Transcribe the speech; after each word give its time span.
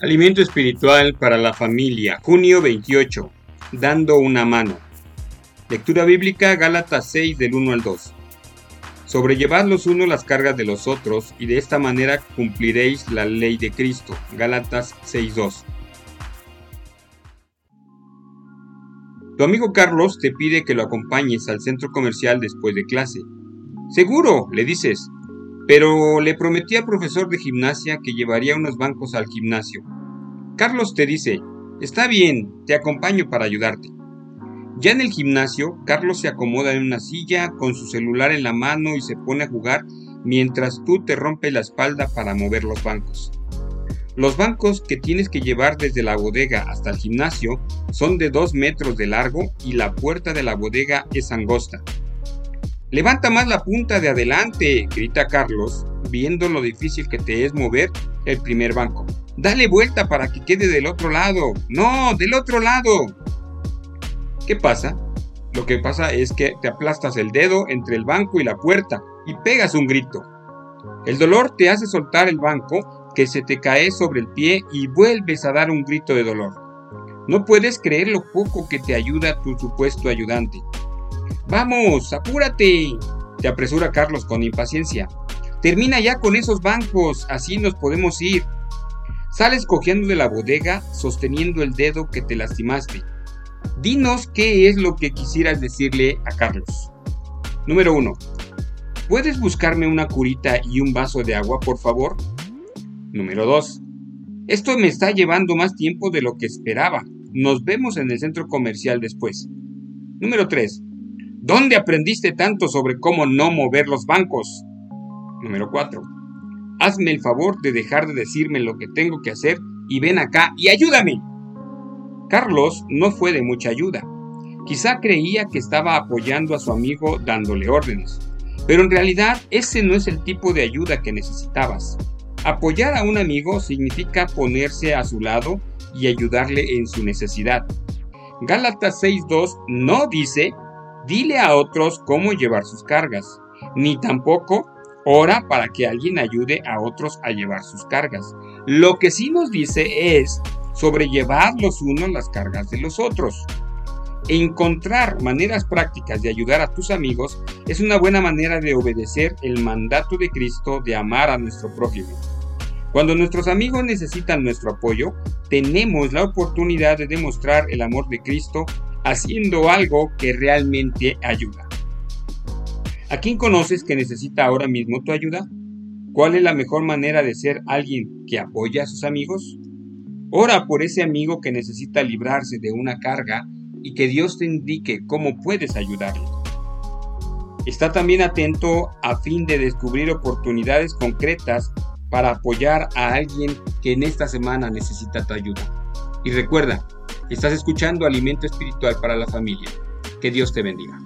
Alimento 0.00 0.40
espiritual 0.40 1.14
para 1.14 1.36
la 1.36 1.52
familia, 1.52 2.20
junio 2.22 2.62
28. 2.62 3.32
Dando 3.72 4.16
una 4.20 4.44
mano. 4.44 4.78
Lectura 5.68 6.04
bíblica, 6.04 6.54
Gálatas 6.54 7.10
6 7.10 7.36
del 7.36 7.52
1 7.56 7.72
al 7.72 7.82
2. 7.82 8.12
Sobrellevad 9.06 9.66
los 9.66 9.86
unos 9.86 10.06
las 10.06 10.22
cargas 10.22 10.56
de 10.56 10.64
los 10.64 10.86
otros, 10.86 11.34
y 11.40 11.46
de 11.46 11.58
esta 11.58 11.80
manera 11.80 12.20
cumpliréis 12.36 13.10
la 13.10 13.24
ley 13.24 13.56
de 13.56 13.72
Cristo. 13.72 14.16
Gálatas 14.36 14.94
6.2. 15.04 15.64
Tu 19.36 19.42
amigo 19.42 19.72
Carlos 19.72 20.20
te 20.20 20.30
pide 20.30 20.64
que 20.64 20.74
lo 20.74 20.84
acompañes 20.84 21.48
al 21.48 21.60
centro 21.60 21.90
comercial 21.90 22.38
después 22.38 22.72
de 22.76 22.84
clase. 22.84 23.18
Seguro, 23.90 24.46
le 24.52 24.64
dices, 24.64 25.08
pero 25.68 26.20
le 26.20 26.34
prometí 26.34 26.76
al 26.76 26.86
profesor 26.86 27.28
de 27.28 27.36
gimnasia 27.36 27.98
que 28.02 28.14
llevaría 28.14 28.56
unos 28.56 28.78
bancos 28.78 29.14
al 29.14 29.26
gimnasio. 29.26 29.82
Carlos 30.56 30.94
te 30.94 31.04
dice, 31.04 31.40
está 31.82 32.08
bien, 32.08 32.50
te 32.66 32.74
acompaño 32.74 33.28
para 33.28 33.44
ayudarte. 33.44 33.90
Ya 34.80 34.92
en 34.92 35.02
el 35.02 35.10
gimnasio, 35.10 35.76
Carlos 35.84 36.20
se 36.22 36.28
acomoda 36.28 36.72
en 36.72 36.82
una 36.82 37.00
silla 37.00 37.50
con 37.50 37.74
su 37.74 37.86
celular 37.86 38.32
en 38.32 38.44
la 38.44 38.54
mano 38.54 38.96
y 38.96 39.02
se 39.02 39.14
pone 39.14 39.44
a 39.44 39.48
jugar 39.48 39.84
mientras 40.24 40.82
tú 40.86 41.04
te 41.04 41.16
rompes 41.16 41.52
la 41.52 41.60
espalda 41.60 42.08
para 42.14 42.34
mover 42.34 42.64
los 42.64 42.82
bancos. 42.82 43.30
Los 44.16 44.38
bancos 44.38 44.80
que 44.80 44.96
tienes 44.96 45.28
que 45.28 45.42
llevar 45.42 45.76
desde 45.76 46.02
la 46.02 46.16
bodega 46.16 46.64
hasta 46.70 46.90
el 46.90 46.96
gimnasio 46.96 47.60
son 47.92 48.16
de 48.16 48.30
2 48.30 48.54
metros 48.54 48.96
de 48.96 49.06
largo 49.06 49.52
y 49.66 49.72
la 49.72 49.94
puerta 49.94 50.32
de 50.32 50.42
la 50.42 50.54
bodega 50.54 51.06
es 51.12 51.30
angosta. 51.30 51.82
Levanta 52.90 53.28
más 53.28 53.46
la 53.46 53.62
punta 53.62 54.00
de 54.00 54.08
adelante, 54.08 54.88
grita 54.94 55.26
Carlos, 55.26 55.86
viendo 56.08 56.48
lo 56.48 56.62
difícil 56.62 57.06
que 57.06 57.18
te 57.18 57.44
es 57.44 57.52
mover 57.52 57.90
el 58.24 58.40
primer 58.40 58.72
banco. 58.72 59.04
Dale 59.36 59.68
vuelta 59.68 60.08
para 60.08 60.32
que 60.32 60.42
quede 60.42 60.68
del 60.68 60.86
otro 60.86 61.10
lado. 61.10 61.52
No, 61.68 62.14
del 62.16 62.32
otro 62.32 62.60
lado. 62.60 62.90
¿Qué 64.46 64.56
pasa? 64.56 64.96
Lo 65.52 65.66
que 65.66 65.78
pasa 65.80 66.12
es 66.12 66.32
que 66.32 66.54
te 66.62 66.68
aplastas 66.68 67.18
el 67.18 67.30
dedo 67.30 67.68
entre 67.68 67.94
el 67.94 68.06
banco 68.06 68.40
y 68.40 68.44
la 68.44 68.56
puerta 68.56 69.02
y 69.26 69.34
pegas 69.44 69.74
un 69.74 69.86
grito. 69.86 70.22
El 71.04 71.18
dolor 71.18 71.56
te 71.58 71.68
hace 71.68 71.86
soltar 71.86 72.26
el 72.28 72.38
banco 72.38 73.10
que 73.14 73.26
se 73.26 73.42
te 73.42 73.60
cae 73.60 73.90
sobre 73.90 74.20
el 74.20 74.28
pie 74.28 74.62
y 74.72 74.86
vuelves 74.86 75.44
a 75.44 75.52
dar 75.52 75.70
un 75.70 75.82
grito 75.82 76.14
de 76.14 76.24
dolor. 76.24 76.54
No 77.28 77.44
puedes 77.44 77.78
creer 77.78 78.08
lo 78.08 78.22
poco 78.32 78.66
que 78.66 78.78
te 78.78 78.94
ayuda 78.94 79.42
tu 79.42 79.58
supuesto 79.58 80.08
ayudante. 80.08 80.62
Vamos, 81.48 82.12
apúrate. 82.12 82.90
Te 83.40 83.48
apresura 83.48 83.90
Carlos 83.90 84.26
con 84.26 84.42
impaciencia. 84.42 85.08
Termina 85.62 85.98
ya 85.98 86.20
con 86.20 86.36
esos 86.36 86.60
bancos, 86.60 87.26
así 87.30 87.56
nos 87.56 87.74
podemos 87.74 88.20
ir. 88.20 88.44
Sales 89.32 89.64
cogiendo 89.64 90.08
de 90.08 90.16
la 90.16 90.28
bodega 90.28 90.82
sosteniendo 90.92 91.62
el 91.62 91.72
dedo 91.72 92.10
que 92.10 92.20
te 92.20 92.36
lastimaste. 92.36 93.02
Dinos 93.80 94.28
qué 94.28 94.68
es 94.68 94.76
lo 94.76 94.96
que 94.96 95.12
quisieras 95.12 95.60
decirle 95.60 96.18
a 96.26 96.36
Carlos. 96.36 96.90
Número 97.66 97.94
1. 97.94 98.12
¿Puedes 99.08 99.40
buscarme 99.40 99.86
una 99.86 100.06
curita 100.06 100.60
y 100.62 100.80
un 100.80 100.92
vaso 100.92 101.22
de 101.22 101.34
agua, 101.34 101.60
por 101.60 101.78
favor? 101.78 102.16
Número 103.12 103.46
2. 103.46 103.80
Esto 104.48 104.78
me 104.78 104.88
está 104.88 105.12
llevando 105.12 105.56
más 105.56 105.74
tiempo 105.74 106.10
de 106.10 106.20
lo 106.20 106.36
que 106.36 106.46
esperaba. 106.46 107.04
Nos 107.32 107.64
vemos 107.64 107.96
en 107.96 108.10
el 108.10 108.18
centro 108.18 108.48
comercial 108.48 109.00
después. 109.00 109.48
Número 110.20 110.46
3. 110.46 110.82
¿Dónde 111.48 111.76
aprendiste 111.76 112.32
tanto 112.32 112.68
sobre 112.68 113.00
cómo 113.00 113.24
no 113.24 113.50
mover 113.50 113.88
los 113.88 114.04
bancos? 114.04 114.66
Número 115.42 115.70
4. 115.70 116.02
Hazme 116.78 117.10
el 117.10 117.22
favor 117.22 117.58
de 117.62 117.72
dejar 117.72 118.06
de 118.06 118.12
decirme 118.12 118.60
lo 118.60 118.76
que 118.76 118.86
tengo 118.94 119.22
que 119.22 119.30
hacer 119.30 119.58
y 119.88 119.98
ven 119.98 120.18
acá 120.18 120.52
y 120.58 120.68
ayúdame. 120.68 121.22
Carlos 122.28 122.84
no 122.90 123.10
fue 123.10 123.32
de 123.32 123.40
mucha 123.40 123.70
ayuda. 123.70 124.06
Quizá 124.66 125.00
creía 125.00 125.46
que 125.50 125.58
estaba 125.58 125.96
apoyando 125.96 126.54
a 126.54 126.58
su 126.58 126.70
amigo 126.70 127.18
dándole 127.18 127.70
órdenes, 127.70 128.20
pero 128.66 128.82
en 128.82 128.90
realidad 128.90 129.40
ese 129.50 129.82
no 129.82 129.94
es 129.94 130.06
el 130.06 130.22
tipo 130.24 130.52
de 130.52 130.64
ayuda 130.64 131.00
que 131.00 131.14
necesitabas. 131.14 131.96
Apoyar 132.44 132.94
a 132.94 133.04
un 133.04 133.16
amigo 133.16 133.58
significa 133.58 134.26
ponerse 134.26 134.94
a 134.94 135.02
su 135.02 135.18
lado 135.18 135.58
y 135.94 136.08
ayudarle 136.08 136.76
en 136.76 136.86
su 136.86 137.02
necesidad. 137.02 137.64
Gálatas 138.42 139.02
6.2 139.02 139.64
no 139.68 140.08
dice 140.08 140.52
dile 141.08 141.40
a 141.40 141.56
otros 141.56 142.00
cómo 142.06 142.32
llevar 142.32 142.64
sus 142.64 142.84
cargas, 142.84 143.40
ni 143.74 143.98
tampoco 143.98 144.70
ora 145.06 145.44
para 145.48 145.68
que 145.68 145.86
alguien 145.86 146.18
ayude 146.18 146.62
a 146.66 146.80
otros 146.80 147.18
a 147.24 147.30
llevar 147.30 147.64
sus 147.64 147.84
cargas. 147.86 148.36
Lo 148.66 148.98
que 148.98 149.10
sí 149.10 149.30
nos 149.30 149.50
dice 149.50 150.18
es 150.18 150.40
sobrellevar 150.74 151.54
los 151.60 151.80
unos 151.80 152.10
las 152.10 152.28
cargas 152.28 152.68
de 152.70 152.78
los 152.78 153.00
otros. 153.00 153.46
Encontrar 154.28 155.22
maneras 155.22 155.64
prácticas 155.64 156.20
de 156.20 156.28
ayudar 156.28 156.60
a 156.60 156.74
tus 156.74 156.90
amigos 156.90 157.42
es 157.66 157.80
una 157.80 157.96
buena 157.96 158.20
manera 158.20 158.60
de 158.60 158.74
obedecer 158.74 159.34
el 159.40 159.62
mandato 159.62 160.18
de 160.18 160.28
Cristo 160.28 160.82
de 160.84 160.94
amar 160.94 161.30
a 161.30 161.38
nuestro 161.38 161.74
prójimo. 161.74 162.10
Cuando 162.92 163.14
nuestros 163.14 163.48
amigos 163.48 163.84
necesitan 163.84 164.44
nuestro 164.44 164.72
apoyo, 164.72 165.14
tenemos 165.48 166.12
la 166.12 166.24
oportunidad 166.24 166.98
de 166.98 167.06
demostrar 167.06 167.66
el 167.70 167.80
amor 167.80 168.08
de 168.08 168.18
Cristo 168.18 168.66
haciendo 169.04 169.70
algo 169.70 170.10
que 170.18 170.32
realmente 170.32 171.16
ayuda. 171.22 171.68
¿A 173.10 173.20
quién 173.20 173.38
conoces 173.38 173.84
que 173.84 173.96
necesita 173.96 174.44
ahora 174.44 174.68
mismo 174.68 175.02
tu 175.02 175.12
ayuda? 175.12 175.48
¿Cuál 176.12 176.34
es 176.34 176.42
la 176.42 176.54
mejor 176.54 176.84
manera 176.84 177.22
de 177.22 177.34
ser 177.34 177.62
alguien 177.66 178.24
que 178.26 178.38
apoya 178.38 178.82
a 178.82 178.86
sus 178.86 179.04
amigos? 179.04 179.58
Ora 180.30 180.66
por 180.66 180.82
ese 180.82 181.02
amigo 181.02 181.40
que 181.40 181.52
necesita 181.52 182.02
librarse 182.02 182.58
de 182.58 182.70
una 182.70 182.98
carga 182.98 183.46
y 183.82 183.94
que 183.94 184.08
Dios 184.08 184.36
te 184.36 184.44
indique 184.44 185.06
cómo 185.06 185.38
puedes 185.42 185.76
ayudarle. 185.76 186.24
Está 187.64 187.92
también 187.92 188.22
atento 188.22 188.88
a 189.02 189.16
fin 189.16 189.46
de 189.46 189.58
descubrir 189.58 190.10
oportunidades 190.10 190.94
concretas 190.94 191.72
para 192.10 192.30
apoyar 192.30 192.88
a 192.94 193.14
alguien 193.14 193.56
que 193.82 193.92
en 193.92 194.02
esta 194.02 194.28
semana 194.28 194.70
necesita 194.70 195.26
tu 195.26 195.34
ayuda. 195.34 195.62
Y 196.24 196.32
recuerda, 196.32 196.86
Estás 197.30 197.52
escuchando 197.52 198.06
Alimento 198.06 198.46
Espiritual 198.46 198.96
para 199.02 199.14
la 199.14 199.26
Familia. 199.26 199.68
Que 200.20 200.30
Dios 200.30 200.50
te 200.52 200.62
bendiga. 200.62 200.98